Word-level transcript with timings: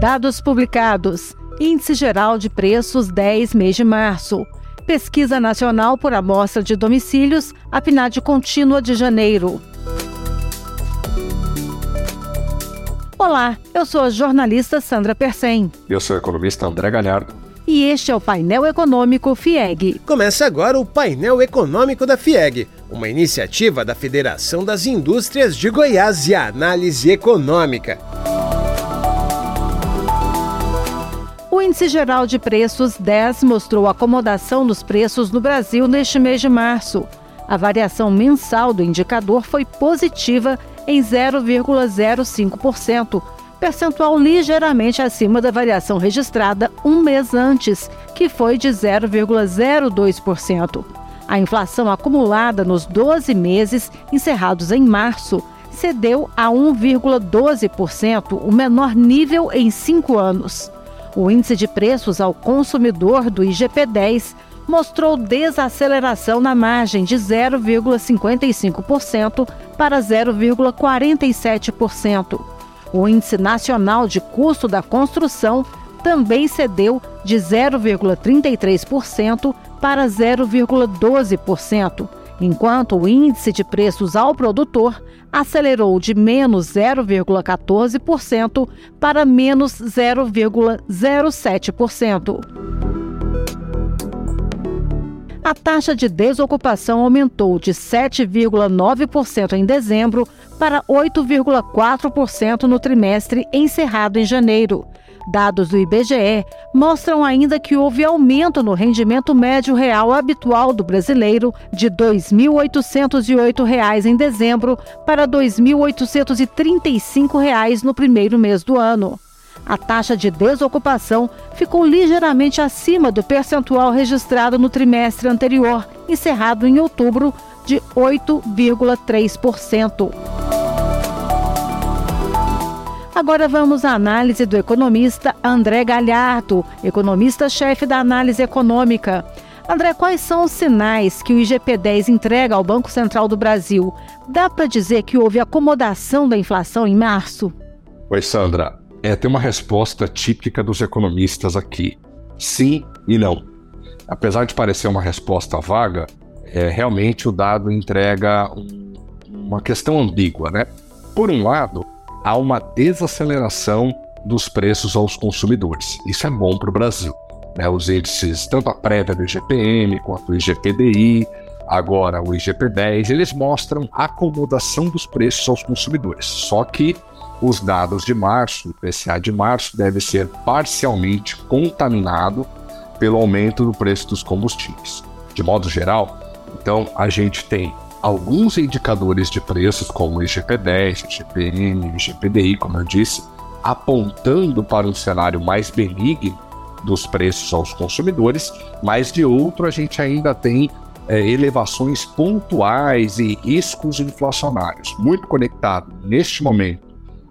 Dados 0.00 0.42
publicados. 0.42 1.34
Índice 1.58 1.94
Geral 1.94 2.36
de 2.36 2.50
Preços 2.50 3.08
10 3.08 3.54
mês 3.54 3.76
de 3.76 3.82
março. 3.82 4.46
Pesquisa 4.86 5.40
Nacional 5.40 5.96
por 5.96 6.12
Amostra 6.12 6.62
de 6.62 6.76
Domicílios, 6.76 7.54
a 7.72 7.80
PNAD 7.80 8.20
contínua 8.20 8.82
de 8.82 8.94
janeiro. 8.94 9.58
Olá, 13.18 13.56
eu 13.72 13.86
sou 13.86 14.02
a 14.02 14.10
jornalista 14.10 14.82
Sandra 14.82 15.14
Persen. 15.14 15.72
Eu 15.88 15.98
sou 15.98 16.16
o 16.16 16.18
economista 16.18 16.66
André 16.66 16.90
Galhardo. 16.90 17.34
E 17.66 17.84
este 17.84 18.10
é 18.10 18.14
o 18.14 18.20
painel 18.20 18.66
econômico 18.66 19.34
FIEG. 19.34 19.98
Começa 20.04 20.44
agora 20.44 20.78
o 20.78 20.84
painel 20.84 21.40
econômico 21.40 22.04
da 22.04 22.18
FIEG, 22.18 22.68
uma 22.90 23.08
iniciativa 23.08 23.82
da 23.82 23.94
Federação 23.94 24.62
das 24.62 24.84
Indústrias 24.84 25.56
de 25.56 25.70
Goiás 25.70 26.28
e 26.28 26.34
Análise 26.34 27.10
Econômica. 27.10 27.98
Índice 31.66 31.88
Geral 31.88 32.26
de 32.28 32.38
Preços 32.38 32.96
10 32.96 33.42
mostrou 33.42 33.88
acomodação 33.88 34.64
dos 34.64 34.84
preços 34.84 35.32
no 35.32 35.40
Brasil 35.40 35.88
neste 35.88 36.16
mês 36.16 36.40
de 36.40 36.48
março. 36.48 37.04
A 37.48 37.56
variação 37.56 38.08
mensal 38.08 38.72
do 38.72 38.84
indicador 38.84 39.42
foi 39.42 39.64
positiva 39.64 40.56
em 40.86 41.02
0,05%, 41.02 43.20
percentual 43.58 44.16
ligeiramente 44.16 45.02
acima 45.02 45.40
da 45.40 45.50
variação 45.50 45.98
registrada 45.98 46.70
um 46.84 47.02
mês 47.02 47.34
antes, 47.34 47.90
que 48.14 48.28
foi 48.28 48.56
de 48.56 48.68
0,02%. 48.68 50.84
A 51.26 51.40
inflação 51.40 51.90
acumulada 51.90 52.64
nos 52.64 52.86
12 52.86 53.34
meses 53.34 53.90
encerrados 54.12 54.70
em 54.70 54.82
março 54.82 55.42
cedeu 55.72 56.30
a 56.36 56.46
1,12%, 56.46 58.40
o 58.40 58.52
menor 58.52 58.94
nível 58.94 59.50
em 59.52 59.68
cinco 59.68 60.16
anos. 60.16 60.70
O 61.16 61.28
índice 61.30 61.56
de 61.56 61.66
preços 61.66 62.20
ao 62.20 62.34
consumidor 62.34 63.30
do 63.30 63.42
IGP-10 63.42 64.34
mostrou 64.68 65.16
desaceleração 65.16 66.42
na 66.42 66.54
margem 66.54 67.04
de 67.04 67.16
0,55% 67.16 69.48
para 69.78 69.98
0,47%. 69.98 72.38
O 72.92 73.08
Índice 73.08 73.38
Nacional 73.38 74.06
de 74.06 74.20
Custo 74.20 74.68
da 74.68 74.82
Construção 74.82 75.64
também 76.02 76.46
cedeu 76.48 77.00
de 77.24 77.36
0,33% 77.36 79.54
para 79.80 80.06
0,12%, 80.06 82.06
enquanto 82.40 82.96
o 82.96 83.08
índice 83.08 83.52
de 83.52 83.64
preços 83.64 84.14
ao 84.14 84.34
produtor 84.34 85.02
acelerou 85.36 86.00
de 86.00 86.14
menos 86.14 86.68
0,14% 86.68 88.66
para 88.98 89.26
menos 89.26 89.74
0,07%. 89.74 92.40
A 95.44 95.54
taxa 95.54 95.94
de 95.94 96.08
desocupação 96.08 97.00
aumentou 97.00 97.58
de 97.58 97.72
7,9% 97.72 99.52
em 99.52 99.64
dezembro 99.64 100.26
para 100.58 100.82
8,4% 100.84 102.62
no 102.62 102.80
trimestre 102.80 103.46
encerrado 103.52 104.18
em 104.18 104.24
janeiro. 104.24 104.86
Dados 105.26 105.70
do 105.70 105.76
IBGE 105.76 106.46
mostram 106.72 107.24
ainda 107.24 107.58
que 107.58 107.76
houve 107.76 108.04
aumento 108.04 108.62
no 108.62 108.74
rendimento 108.74 109.34
médio 109.34 109.74
real 109.74 110.12
habitual 110.12 110.72
do 110.72 110.84
brasileiro 110.84 111.52
de 111.72 111.88
R$ 111.88 111.96
2.808 111.96 114.06
em 114.06 114.14
dezembro 114.14 114.78
para 115.04 115.22
R$ 115.22 115.28
2.835 115.28 117.82
no 117.82 117.92
primeiro 117.92 118.38
mês 118.38 118.62
do 118.62 118.78
ano. 118.78 119.18
A 119.64 119.76
taxa 119.76 120.16
de 120.16 120.30
desocupação 120.30 121.28
ficou 121.54 121.84
ligeiramente 121.84 122.60
acima 122.60 123.10
do 123.10 123.20
percentual 123.22 123.90
registrado 123.90 124.58
no 124.58 124.68
trimestre 124.68 125.28
anterior, 125.28 125.88
encerrado 126.08 126.68
em 126.68 126.78
outubro, 126.78 127.34
de 127.66 127.80
8,3%. 127.96 130.45
Agora 133.16 133.48
vamos 133.48 133.82
à 133.82 133.94
análise 133.94 134.44
do 134.44 134.58
economista 134.58 135.34
André 135.42 135.82
Galhardo, 135.86 136.62
economista-chefe 136.84 137.86
da 137.86 137.98
análise 137.98 138.42
econômica. 138.42 139.24
André, 139.66 139.94
quais 139.94 140.20
são 140.20 140.44
os 140.44 140.52
sinais 140.52 141.22
que 141.22 141.32
o 141.32 141.38
IGP-10 141.38 142.08
entrega 142.08 142.54
ao 142.54 142.62
Banco 142.62 142.90
Central 142.90 143.26
do 143.26 143.34
Brasil? 143.34 143.90
Dá 144.28 144.50
para 144.50 144.66
dizer 144.66 145.02
que 145.02 145.16
houve 145.16 145.40
acomodação 145.40 146.28
da 146.28 146.36
inflação 146.36 146.86
em 146.86 146.94
março? 146.94 147.50
Oi, 148.10 148.20
Sandra. 148.20 148.78
É, 149.02 149.16
tem 149.16 149.30
uma 149.30 149.40
resposta 149.40 150.06
típica 150.06 150.62
dos 150.62 150.82
economistas 150.82 151.56
aqui: 151.56 151.96
sim 152.38 152.84
e 153.08 153.16
não. 153.16 153.46
Apesar 154.06 154.44
de 154.44 154.54
parecer 154.54 154.88
uma 154.88 155.00
resposta 155.00 155.58
vaga, 155.58 156.06
é, 156.44 156.68
realmente 156.68 157.26
o 157.26 157.32
dado 157.32 157.70
entrega 157.70 158.52
um, 158.54 158.92
uma 159.30 159.62
questão 159.62 159.98
ambígua, 159.98 160.50
né? 160.50 160.66
Por 161.14 161.30
um 161.30 161.42
lado, 161.42 161.95
há 162.26 162.36
uma 162.36 162.58
desaceleração 162.58 163.94
dos 164.24 164.48
preços 164.48 164.96
aos 164.96 165.16
consumidores. 165.16 165.96
Isso 166.08 166.26
é 166.26 166.30
bom 166.30 166.58
para 166.58 166.68
o 166.68 166.72
Brasil. 166.72 167.14
Né? 167.56 167.68
Os 167.68 167.88
índices, 167.88 168.48
tanto 168.48 168.68
a 168.68 168.74
prévia 168.74 169.14
do 169.14 169.22
IGPM 169.22 170.00
quanto 170.00 170.32
o 170.32 170.34
IGPDI, 170.34 171.24
agora 171.68 172.20
o 172.20 172.32
IGP-10, 172.32 173.10
eles 173.10 173.32
mostram 173.32 173.88
acomodação 173.92 174.88
dos 174.88 175.06
preços 175.06 175.48
aos 175.48 175.62
consumidores. 175.62 176.26
Só 176.26 176.64
que 176.64 176.96
os 177.40 177.60
dados 177.60 178.04
de 178.04 178.12
março, 178.12 178.70
o 178.70 178.74
PCA 178.74 179.20
de 179.20 179.30
março, 179.30 179.76
deve 179.76 180.00
ser 180.00 180.26
parcialmente 180.44 181.36
contaminado 181.36 182.44
pelo 182.98 183.18
aumento 183.18 183.64
do 183.64 183.72
preço 183.72 184.08
dos 184.08 184.24
combustíveis. 184.24 185.04
De 185.32 185.44
modo 185.44 185.70
geral, 185.70 186.18
então 186.60 186.88
a 186.96 187.08
gente 187.08 187.44
tem 187.44 187.72
alguns 188.06 188.56
indicadores 188.56 189.28
de 189.28 189.40
preços, 189.40 189.90
como 189.90 190.20
o 190.20 190.22
IGP-10, 190.22 191.06
IGPM, 191.06 191.92
IGPDI, 191.96 192.56
como 192.56 192.78
eu 192.78 192.84
disse, 192.84 193.20
apontando 193.64 194.62
para 194.62 194.86
um 194.86 194.94
cenário 194.94 195.40
mais 195.40 195.70
benigno 195.70 196.38
dos 196.84 197.04
preços 197.04 197.52
aos 197.52 197.72
consumidores, 197.72 198.52
mas 198.80 199.10
de 199.10 199.24
outro 199.24 199.66
a 199.66 199.72
gente 199.72 200.00
ainda 200.00 200.32
tem 200.32 200.70
é, 201.08 201.18
elevações 201.28 202.04
pontuais 202.04 203.18
e 203.18 203.34
riscos 203.42 203.98
inflacionários, 203.98 204.94
muito 205.00 205.26
conectado 205.26 205.92
neste 206.04 206.44
momento 206.44 206.86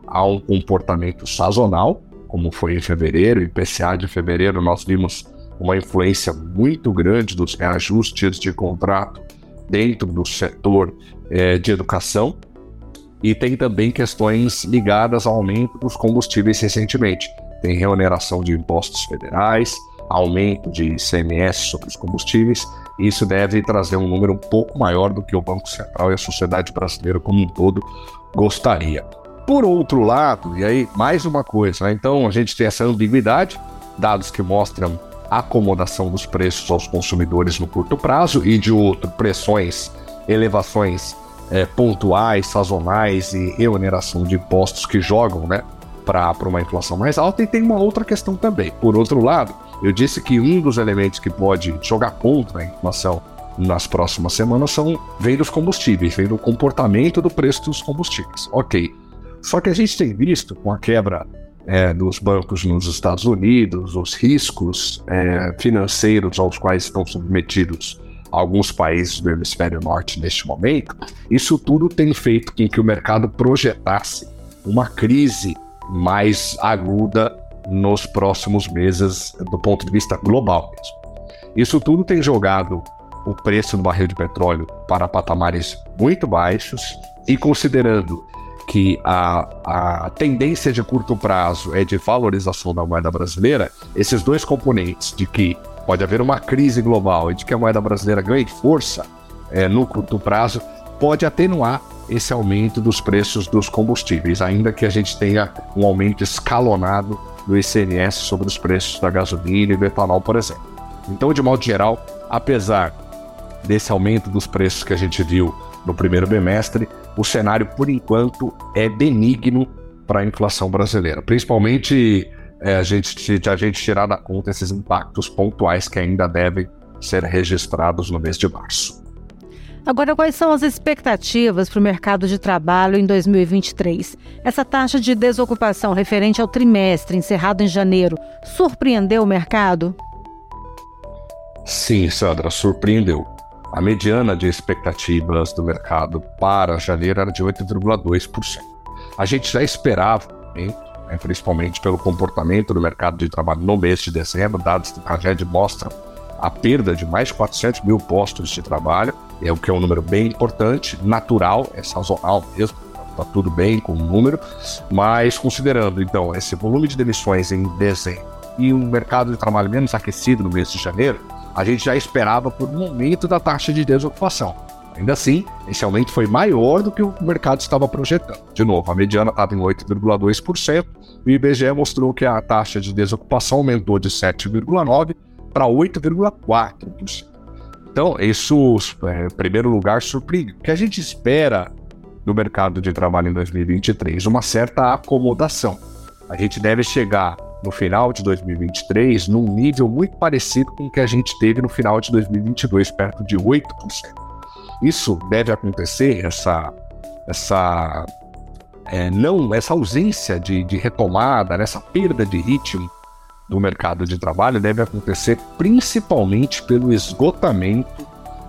a 0.05 0.25
um 0.25 0.41
comportamento 0.41 1.25
sazonal, 1.25 2.03
como 2.27 2.51
foi 2.51 2.75
em 2.75 2.81
fevereiro, 2.81 3.41
e 3.41 3.47
PCA 3.47 3.95
de 3.95 4.09
fevereiro 4.09 4.61
nós 4.61 4.83
vimos 4.83 5.25
uma 5.57 5.77
influência 5.77 6.33
muito 6.33 6.91
grande 6.91 7.33
dos 7.33 7.55
reajustes 7.55 8.37
de 8.37 8.51
contrato 8.51 9.23
dentro 9.69 10.07
do 10.07 10.25
setor 10.25 10.93
é, 11.29 11.57
de 11.57 11.71
educação 11.71 12.35
e 13.23 13.33
tem 13.33 13.57
também 13.57 13.91
questões 13.91 14.63
ligadas 14.65 15.25
ao 15.25 15.35
aumento 15.35 15.77
dos 15.79 15.95
combustíveis 15.95 16.59
recentemente. 16.59 17.27
Tem 17.61 17.75
reoneração 17.75 18.43
de 18.43 18.51
impostos 18.51 19.03
federais, 19.05 19.75
aumento 20.09 20.69
de 20.69 20.93
ICMS 20.93 21.69
sobre 21.71 21.87
os 21.87 21.95
combustíveis. 21.95 22.63
Isso 22.99 23.25
deve 23.25 23.63
trazer 23.63 23.97
um 23.97 24.07
número 24.07 24.33
um 24.33 24.37
pouco 24.37 24.77
maior 24.77 25.11
do 25.11 25.23
que 25.23 25.35
o 25.35 25.41
Banco 25.41 25.67
Central 25.67 26.11
e 26.11 26.13
a 26.13 26.17
sociedade 26.17 26.71
brasileira 26.71 27.19
como 27.19 27.41
um 27.41 27.47
todo 27.47 27.81
gostaria. 28.35 29.03
Por 29.47 29.63
outro 29.63 30.03
lado, 30.03 30.57
e 30.57 30.63
aí 30.63 30.87
mais 30.95 31.25
uma 31.25 31.43
coisa, 31.43 31.85
né? 31.85 31.91
então 31.91 32.27
a 32.27 32.31
gente 32.31 32.55
tem 32.55 32.67
essa 32.67 32.83
ambiguidade, 32.83 33.59
dados 33.97 34.29
que 34.29 34.41
mostram 34.41 34.99
acomodação 35.29 36.09
dos 36.09 36.25
preços 36.25 36.69
aos 36.69 36.87
consumidores 36.87 37.59
no 37.59 37.67
curto 37.67 37.97
prazo 37.97 38.45
e 38.45 38.57
de 38.57 38.71
outro, 38.71 39.09
pressões, 39.11 39.91
elevações 40.27 41.15
é, 41.51 41.65
pontuais, 41.65 42.47
sazonais 42.47 43.33
e 43.33 43.51
reoneração 43.57 44.23
de 44.23 44.35
impostos 44.35 44.85
que 44.85 44.99
jogam 44.99 45.47
né, 45.47 45.63
para 46.05 46.33
uma 46.47 46.61
inflação 46.61 46.97
mais 46.97 47.17
alta. 47.17 47.43
E 47.43 47.47
tem 47.47 47.61
uma 47.61 47.79
outra 47.79 48.03
questão 48.03 48.35
também. 48.35 48.71
Por 48.81 48.95
outro 48.95 49.23
lado, 49.23 49.53
eu 49.83 49.91
disse 49.91 50.21
que 50.21 50.39
um 50.39 50.61
dos 50.61 50.77
elementos 50.77 51.19
que 51.19 51.29
pode 51.29 51.73
jogar 51.81 52.11
contra 52.11 52.61
a 52.61 52.65
inflação 52.65 53.21
nas 53.57 53.87
próximas 53.87 54.33
semanas 54.33 54.71
são 54.71 54.99
vem 55.19 55.37
dos 55.37 55.49
combustíveis, 55.49 56.15
vem 56.15 56.27
do 56.27 56.37
comportamento 56.37 57.21
do 57.21 57.29
preço 57.29 57.65
dos 57.65 57.81
combustíveis. 57.81 58.49
Ok. 58.51 58.93
Só 59.41 59.61
que 59.61 59.69
a 59.69 59.73
gente 59.73 59.95
tem 59.97 60.13
visto 60.13 60.55
com 60.55 60.71
a 60.71 60.77
quebra 60.77 61.25
é, 61.67 61.93
dos 61.93 62.19
bancos 62.19 62.63
nos 62.63 62.85
Estados 62.87 63.25
Unidos, 63.25 63.95
os 63.95 64.13
riscos 64.13 65.03
é, 65.07 65.55
financeiros 65.59 66.39
aos 66.39 66.57
quais 66.57 66.83
estão 66.83 67.05
submetidos 67.05 67.99
alguns 68.31 68.71
países 68.71 69.19
do 69.21 69.29
hemisfério 69.29 69.79
norte 69.81 70.19
neste 70.19 70.45
momento, 70.45 70.95
isso 71.29 71.57
tudo 71.57 71.87
tem 71.87 72.13
feito 72.13 72.53
com 72.53 72.67
que 72.67 72.79
o 72.81 72.83
mercado 72.83 73.29
projetasse 73.29 74.27
uma 74.65 74.87
crise 74.87 75.55
mais 75.89 76.57
aguda 76.59 77.35
nos 77.69 78.05
próximos 78.05 78.67
meses 78.67 79.33
do 79.51 79.57
ponto 79.59 79.85
de 79.85 79.91
vista 79.91 80.17
global 80.17 80.71
mesmo. 80.75 81.05
Isso 81.55 81.79
tudo 81.79 82.03
tem 82.03 82.21
jogado 82.21 82.83
o 83.25 83.33
preço 83.33 83.77
do 83.77 83.83
barril 83.83 84.07
de 84.07 84.15
petróleo 84.15 84.67
para 84.87 85.07
patamares 85.07 85.77
muito 85.99 86.27
baixos 86.27 86.81
e 87.27 87.37
considerando 87.37 88.23
que 88.67 88.99
a, 89.03 89.47
a 90.05 90.09
tendência 90.09 90.71
de 90.71 90.81
curto 90.83 91.15
prazo 91.15 91.75
é 91.75 91.83
de 91.83 91.97
valorização 91.97 92.73
da 92.73 92.85
moeda 92.85 93.11
brasileira, 93.11 93.71
esses 93.95 94.23
dois 94.23 94.43
componentes 94.43 95.13
de 95.15 95.25
que 95.25 95.57
pode 95.85 96.03
haver 96.03 96.19
uma 96.21 96.39
crise 96.39 96.81
global 96.81 97.31
e 97.31 97.35
de 97.35 97.45
que 97.45 97.53
a 97.53 97.57
moeda 97.57 97.79
brasileira 97.79 98.21
ganhe 98.21 98.45
força 98.45 99.05
é, 99.51 99.67
no 99.67 99.85
curto 99.85 100.17
prazo, 100.17 100.61
pode 100.99 101.25
atenuar 101.25 101.81
esse 102.09 102.33
aumento 102.33 102.81
dos 102.81 103.01
preços 103.01 103.47
dos 103.47 103.69
combustíveis, 103.69 104.41
ainda 104.41 104.71
que 104.71 104.85
a 104.85 104.89
gente 104.89 105.17
tenha 105.17 105.51
um 105.75 105.85
aumento 105.85 106.23
escalonado 106.23 107.19
do 107.47 107.57
ICMS 107.57 108.19
sobre 108.19 108.47
os 108.47 108.57
preços 108.57 108.99
da 108.99 109.09
gasolina 109.09 109.73
e 109.73 109.77
do 109.77 109.85
etanol, 109.85 110.21
por 110.21 110.35
exemplo. 110.35 110.75
Então, 111.09 111.33
de 111.33 111.41
modo 111.41 111.63
geral, 111.63 112.03
apesar 112.29 112.93
desse 113.63 113.91
aumento 113.91 114.29
dos 114.29 114.47
preços 114.47 114.83
que 114.83 114.93
a 114.93 114.97
gente 114.97 115.23
viu 115.23 115.53
no 115.85 115.93
primeiro 115.93 116.27
bimestre, 116.27 116.87
o 117.17 117.23
cenário, 117.23 117.67
por 117.75 117.89
enquanto, 117.89 118.53
é 118.75 118.89
benigno 118.89 119.67
para 120.05 120.19
a 120.21 120.25
inflação 120.25 120.69
brasileira, 120.69 121.21
principalmente 121.21 122.29
é, 122.61 122.75
a, 122.75 122.83
gente, 122.83 123.49
a 123.49 123.55
gente 123.55 123.81
tirar 123.81 124.05
da 124.05 124.17
conta 124.17 124.51
esses 124.51 124.71
impactos 124.71 125.27
pontuais 125.27 125.87
que 125.87 125.99
ainda 125.99 126.27
devem 126.27 126.67
ser 127.01 127.23
registrados 127.23 128.09
no 128.09 128.19
mês 128.19 128.37
de 128.37 128.47
março. 128.47 129.03
Agora, 129.85 130.15
quais 130.15 130.33
são 130.33 130.51
as 130.51 130.63
expectativas 130.63 131.69
para 131.69 131.79
o 131.79 131.83
mercado 131.83 132.27
de 132.27 132.39
trabalho 132.39 132.97
em 132.97 133.05
2023? 133.05 134.17
Essa 134.43 134.65
taxa 134.65 134.99
de 134.99 135.13
desocupação 135.13 135.93
referente 135.93 136.41
ao 136.41 136.47
trimestre 136.47 137.15
encerrado 137.15 137.61
em 137.61 137.67
janeiro 137.67 138.17
surpreendeu 138.43 139.21
o 139.21 139.27
mercado? 139.27 139.95
Sim, 141.63 142.09
Sandra, 142.09 142.49
surpreendeu. 142.49 143.34
A 143.75 143.81
mediana 143.81 144.37
de 144.37 144.47
expectativas 144.47 145.51
do 145.51 145.61
mercado 145.61 146.21
para 146.39 146.79
janeiro 146.79 147.19
era 147.19 147.29
de 147.29 147.43
8,2%. 147.43 148.59
A 149.17 149.25
gente 149.25 149.51
já 149.51 149.61
esperava, 149.61 150.29
né, 150.55 150.73
principalmente 151.21 151.81
pelo 151.81 151.97
comportamento 151.97 152.73
do 152.73 152.79
mercado 152.79 153.17
de 153.17 153.27
trabalho 153.27 153.59
no 153.59 153.75
mês 153.75 153.99
de 153.99 154.11
dezembro, 154.11 154.63
dados 154.63 154.93
do 154.93 155.01
CAGED 155.01 155.43
mostram 155.43 155.91
a 156.39 156.49
perda 156.49 156.95
de 156.95 157.05
mais 157.05 157.27
de 157.27 157.33
400 157.33 157.81
mil 157.81 157.97
postos 157.97 158.49
de 158.49 158.61
trabalho, 158.61 159.13
é 159.41 159.51
o 159.51 159.57
que 159.57 159.69
é 159.69 159.73
um 159.73 159.81
número 159.81 160.01
bem 160.01 160.27
importante, 160.27 160.97
natural, 161.03 161.67
é 161.73 161.83
sazonal 161.83 162.45
mesmo, 162.55 162.77
está 163.11 163.25
tudo 163.25 163.51
bem 163.51 163.81
com 163.81 163.91
o 163.91 163.97
número, 163.97 164.39
mas 164.89 165.37
considerando 165.37 166.01
então 166.01 166.33
esse 166.33 166.55
volume 166.55 166.87
de 166.87 166.95
demissões 166.95 167.51
em 167.51 167.63
dezembro 167.77 168.23
e 168.57 168.73
um 168.73 168.89
mercado 168.89 169.33
de 169.33 169.37
trabalho 169.37 169.69
menos 169.69 169.93
aquecido 169.93 170.43
no 170.43 170.49
mês 170.49 170.71
de 170.71 170.81
janeiro, 170.81 171.19
a 171.55 171.63
gente 171.63 171.85
já 171.85 171.95
esperava 171.95 172.51
por 172.51 172.69
um 172.69 172.83
aumento 172.83 173.27
da 173.27 173.39
taxa 173.39 173.71
de 173.71 173.85
desocupação. 173.85 174.53
Ainda 174.97 175.13
assim, 175.13 175.45
esse 175.67 175.83
aumento 175.83 176.11
foi 176.11 176.25
maior 176.27 176.81
do 176.81 176.91
que 176.91 177.01
o 177.01 177.13
mercado 177.21 177.59
estava 177.59 177.87
projetando. 177.87 178.39
De 178.53 178.63
novo, 178.63 178.91
a 178.91 178.95
mediana 178.95 179.29
estava 179.31 179.53
em 179.53 179.57
8,2%, 179.57 180.85
e 181.25 181.31
o 181.31 181.33
IBGE 181.33 181.71
mostrou 181.71 182.13
que 182.13 182.25
a 182.25 182.41
taxa 182.41 182.79
de 182.79 182.93
desocupação 182.93 183.57
aumentou 183.59 183.99
de 183.99 184.09
7,9% 184.09 185.15
para 185.53 185.65
8,4%. 185.65 187.25
Então, 187.91 188.15
isso, 188.19 188.75
é, 189.03 189.25
em 189.25 189.29
primeiro 189.29 189.69
lugar, 189.69 190.01
surpreende. 190.01 190.53
O 190.53 190.59
que 190.59 190.71
a 190.71 190.75
gente 190.75 190.99
espera 190.99 191.71
do 192.25 192.33
mercado 192.33 192.81
de 192.81 192.91
trabalho 192.91 193.29
em 193.29 193.33
2023? 193.33 194.25
Uma 194.25 194.41
certa 194.41 194.93
acomodação. 194.93 195.79
A 196.29 196.35
gente 196.35 196.59
deve 196.59 196.83
chegar 196.83 197.37
no 197.63 197.71
final 197.71 198.13
de 198.13 198.23
2023 198.23 199.27
num 199.27 199.43
nível 199.43 199.87
muito 199.87 200.15
parecido 200.17 200.71
com 200.75 200.85
o 200.85 200.91
que 200.91 200.99
a 200.99 201.07
gente 201.07 201.37
teve 201.39 201.61
no 201.61 201.69
final 201.69 201.99
de 201.99 202.11
2022, 202.11 202.91
perto 202.91 203.23
de 203.23 203.37
8%. 203.37 203.63
Isso 204.83 205.17
deve 205.29 205.51
acontecer, 205.51 206.25
essa, 206.25 206.73
essa, 207.27 208.05
é, 208.85 209.09
não, 209.09 209.53
essa 209.53 209.73
ausência 209.73 210.39
de, 210.39 210.63
de 210.63 210.77
retomada, 210.77 211.55
essa 211.55 211.79
perda 211.79 212.25
de 212.25 212.39
ritmo 212.39 212.89
do 213.49 213.59
mercado 213.59 214.05
de 214.05 214.17
trabalho 214.17 214.59
deve 214.59 214.81
acontecer 214.81 215.37
principalmente 215.57 216.63
pelo 216.63 216.91
esgotamento 216.91 218.05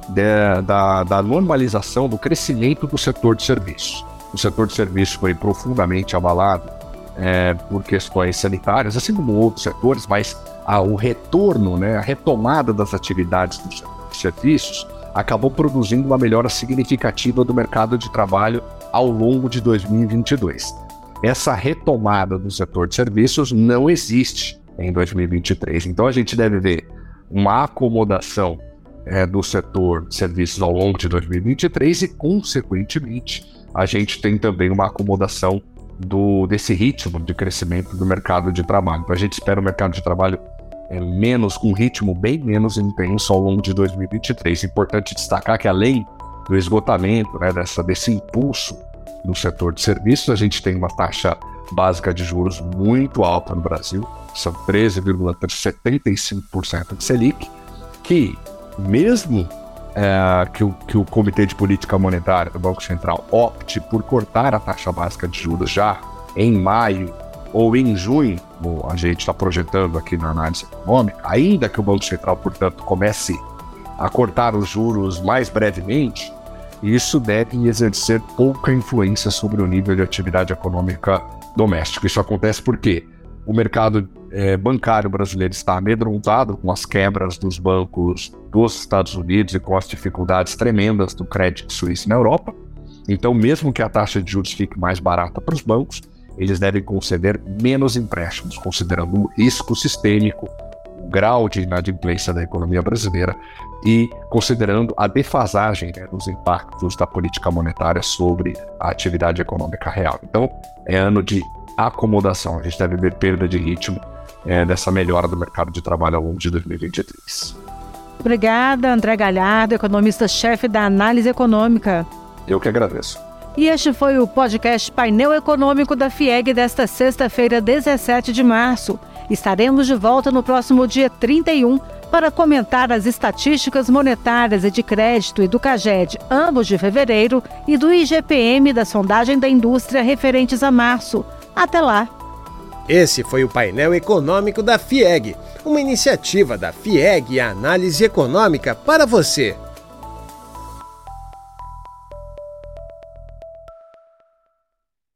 de, 0.09 0.63
da, 0.63 1.05
da 1.05 1.23
normalização 1.23 2.09
do 2.09 2.19
crescimento 2.19 2.87
do 2.87 2.99
setor 2.99 3.37
de 3.37 3.45
serviços. 3.45 4.05
O 4.33 4.39
setor 4.39 4.67
de 4.67 4.75
serviços 4.75 5.15
foi 5.15 5.35
profundamente 5.35 6.17
abalado 6.17 6.76
é, 7.17 7.55
por 7.55 7.83
questões 7.83 8.37
sanitárias, 8.37 8.97
assim 8.97 9.15
como 9.15 9.33
outros 9.33 9.63
setores, 9.63 10.07
mas 10.07 10.37
o 10.85 10.95
retorno, 10.95 11.77
né, 11.77 11.97
a 11.97 12.01
retomada 12.01 12.73
das 12.73 12.93
atividades 12.93 13.59
do 13.59 13.73
setor 13.73 14.09
de 14.11 14.17
serviços 14.17 14.87
acabou 15.15 15.51
produzindo 15.51 16.07
uma 16.07 16.19
melhora 16.19 16.49
significativa 16.49 17.45
do 17.45 17.55
mercado 17.55 17.97
de 17.97 18.13
trabalho 18.13 18.63
ao 18.93 19.07
longo 19.09 19.49
de 19.49 19.61
2022. 19.61 20.75
Essa 21.23 21.55
retomada 21.55 22.39
do 22.39 22.51
setor 22.51 22.87
de 22.87 22.95
serviços 22.95 23.51
não 23.51 23.89
existe 23.89 24.61
em 24.79 24.93
2023. 24.93 25.87
Então 25.87 26.07
a 26.07 26.13
gente 26.13 26.37
deve 26.37 26.61
ver 26.61 26.87
uma 27.31 27.65
acomodação 27.65 28.59
é, 29.07 29.25
do 29.25 29.43
setor 29.43 30.07
de 30.07 30.15
serviços 30.15 30.61
ao 30.61 30.73
longo 30.73 30.99
de 30.99 31.09
2023 31.09 32.03
e, 32.03 32.09
consequentemente, 32.09 33.47
a 33.75 33.87
gente 33.87 34.21
tem 34.21 34.37
também 34.37 34.71
uma 34.71 34.87
acomodação 34.87 35.63
do, 35.99 36.47
desse 36.47 36.75
ritmo 36.75 37.21
de 37.21 37.35
crescimento 37.35 37.97
do 37.97 38.05
mercado 38.05 38.53
de 38.53 38.63
trabalho. 38.63 39.03
Então 39.03 39.15
a 39.15 39.19
gente 39.19 39.35
espera 39.35 39.61
o 39.61 39.65
mercado 39.65 39.93
de 39.93 40.03
trabalho 40.03 40.39
é, 40.89 41.01
menos, 41.01 41.57
com 41.57 41.71
um 41.71 41.73
ritmo 41.73 42.15
bem 42.15 42.39
menos 42.39 42.79
intenso 42.79 43.33
ao 43.33 43.41
longo 43.41 43.63
de 43.63 43.75
2023. 43.75 44.65
Importante 44.65 45.15
destacar 45.15 45.59
que 45.59 45.69
além 45.69 46.07
do 46.49 46.57
esgotamento, 46.57 47.39
né, 47.39 47.53
dessa, 47.53 47.83
desse 47.83 48.13
impulso 48.13 48.79
no 49.25 49.35
setor 49.35 49.73
de 49.73 49.81
serviços, 49.81 50.31
a 50.31 50.37
gente 50.37 50.63
tem 50.63 50.77
uma 50.77 50.89
taxa 50.89 51.37
básica 51.73 52.15
de 52.15 52.25
juros 52.25 52.61
muito 52.61 53.25
alta 53.25 53.53
no 53.55 53.61
Brasil, 53.61 54.07
são 54.35 54.53
13,75% 54.53 56.97
de 56.97 57.03
Selic, 57.03 57.51
que 58.05 58.39
mesmo 58.79 59.49
é, 59.97 60.47
que, 60.53 60.63
o, 60.63 60.73
que 60.87 60.99
o 60.99 61.05
Comitê 61.05 61.47
de 61.47 61.55
Política 61.55 61.99
Monetária 61.99 62.53
do 62.53 62.59
Banco 62.59 62.83
Central 62.83 63.27
opte 63.31 63.81
por 63.81 64.03
cortar 64.03 64.55
a 64.55 64.61
taxa 64.61 64.93
básica 64.93 65.27
de 65.27 65.41
juros 65.41 65.71
já 65.71 65.99
em 66.37 66.53
maio 66.53 67.15
ou 67.51 67.75
em 67.75 67.97
junho, 67.97 68.39
como 68.59 68.87
a 68.91 68.95
gente 68.95 69.21
está 69.21 69.33
projetando 69.33 69.97
aqui 69.97 70.19
na 70.19 70.31
análise 70.31 70.65
econômica, 70.65 71.19
ainda 71.25 71.67
que 71.71 71.81
o 71.81 71.83
Banco 71.83 72.05
Central, 72.05 72.37
portanto, 72.37 72.85
comece 72.85 73.35
a 73.99 74.11
cortar 74.11 74.55
os 74.55 74.69
juros 74.69 75.19
mais 75.23 75.49
brevemente, 75.49 76.31
isso 76.83 77.19
deve 77.19 77.67
exercer 77.67 78.21
pouca 78.37 78.71
influência 78.71 79.31
sobre 79.31 79.63
o 79.63 79.67
nível 79.67 79.97
de 79.97 80.03
atividade 80.03 80.53
econômica 80.53 81.23
doméstico. 81.57 82.07
Isso 82.07 82.21
acontece 82.21 82.61
porque 82.61 83.07
o 83.47 83.53
mercado 83.53 84.09
é, 84.33 84.57
bancário 84.57 85.09
brasileiro 85.09 85.53
está 85.53 85.79
amedrontado 85.79 86.57
com 86.57 86.71
as 86.71 86.85
quebras 86.85 87.39
dos 87.39 87.59
bancos 87.59 88.33
dos 88.51 88.81
Estados 88.81 89.15
Unidos 89.15 89.55
e 89.55 89.61
com 89.61 89.77
as 89.77 89.89
dificuldades 89.89 90.57
tremendas 90.57 91.15
do 91.15 91.25
crédito 91.25 91.73
suíço 91.73 92.09
na 92.09 92.17
Europa. 92.17 92.53
Então, 93.09 93.33
mesmo 93.33 93.73
que 93.73 93.83
a 93.83 93.89
taxa 93.89 94.21
de 94.21 94.33
juros 94.33 94.53
fique 94.53 94.79
mais 94.79 94.99
barata 94.99 95.41
para 95.41 95.55
os 95.55 95.63
bancos, 95.63 96.03
eles 96.37 96.59
devem 96.59 96.83
conceder 96.83 97.41
menos 97.63 97.97
empréstimos, 97.97 98.59
considerando 98.59 99.23
o 99.23 99.31
risco 99.37 99.75
sistêmico, 99.77 100.49
o 100.99 101.09
grau 101.09 101.49
de 101.49 101.63
inadimplência 101.63 102.35
da 102.35 102.43
economia 102.43 102.83
brasileira 102.83 103.35
e 103.85 104.09
considerando 104.29 104.93
a 104.97 105.07
defasagem 105.07 105.93
né, 105.97 106.07
dos 106.11 106.27
impactos 106.27 106.97
da 106.97 107.07
política 107.07 107.51
monetária 107.51 108.03
sobre 108.03 108.55
a 108.81 108.91
atividade 108.91 109.41
econômica 109.41 109.89
real. 109.89 110.19
Então, 110.25 110.51
é 110.87 110.97
ano 110.97 111.23
de 111.23 111.41
acomodação. 111.77 112.59
A 112.59 112.63
gente 112.63 112.79
deve 112.79 112.97
ver 112.97 113.15
perda 113.15 113.47
de 113.49 113.59
ritmo 113.59 114.01
é, 114.47 114.65
dessa 114.65 114.91
melhora 114.91 115.29
do 115.29 115.37
mercado 115.37 115.71
de 115.71 115.83
trabalho 115.83 116.17
ao 116.17 116.23
longo 116.23 116.39
de 116.39 116.51
2023. 116.51 117.57
Obrigada, 118.19 118.93
André 118.93 119.17
Galhardo, 119.17 119.75
economista-chefe 119.75 120.69
da 120.69 120.87
Análise 120.87 121.29
Econômica. 121.29 122.07
Eu 122.47 122.59
que 122.59 122.69
agradeço. 122.69 123.19
E 123.57 123.69
este 123.69 123.93
foi 123.93 124.19
o 124.19 124.27
podcast 124.27 124.93
Painel 124.93 125.33
Econômico 125.33 125.97
da 125.97 126.11
FIEG 126.11 126.53
desta 126.53 126.87
sexta-feira, 126.87 127.61
17 127.61 128.33
de 128.33 128.43
março. 128.43 128.99
Estaremos 129.31 129.87
de 129.87 129.95
volta 129.95 130.31
no 130.31 130.43
próximo 130.43 130.87
dia 130.87 131.09
31 131.09 131.79
para 132.11 132.31
comentar 132.31 132.93
as 132.93 133.07
estatísticas 133.07 133.91
monetárias 133.91 134.65
e 134.65 134.71
de 134.71 134.83
crédito 134.83 135.43
e 135.43 135.49
do 135.49 135.59
CAGED, 135.59 136.19
ambos 136.31 136.67
de 136.67 136.79
fevereiro, 136.79 137.43
e 137.67 137.77
do 137.77 137.93
IGPM 137.93 138.73
da 138.73 138.85
sondagem 138.85 139.39
da 139.39 139.49
indústria 139.49 140.03
referentes 140.03 140.63
a 140.63 140.71
março. 140.71 141.25
Até 141.57 141.81
lá! 141.81 142.09
Esse 142.89 143.25
foi 143.25 143.43
o 143.43 143.49
painel 143.49 143.95
econômico 143.95 144.63
da 144.63 144.79
FIEG, 144.79 145.35
uma 145.65 145.81
iniciativa 145.81 146.57
da 146.57 146.73
FIEG 146.73 147.35
e 147.35 147.41
Análise 147.41 148.05
Econômica 148.05 148.75
para 148.75 149.07
você. 149.07 149.57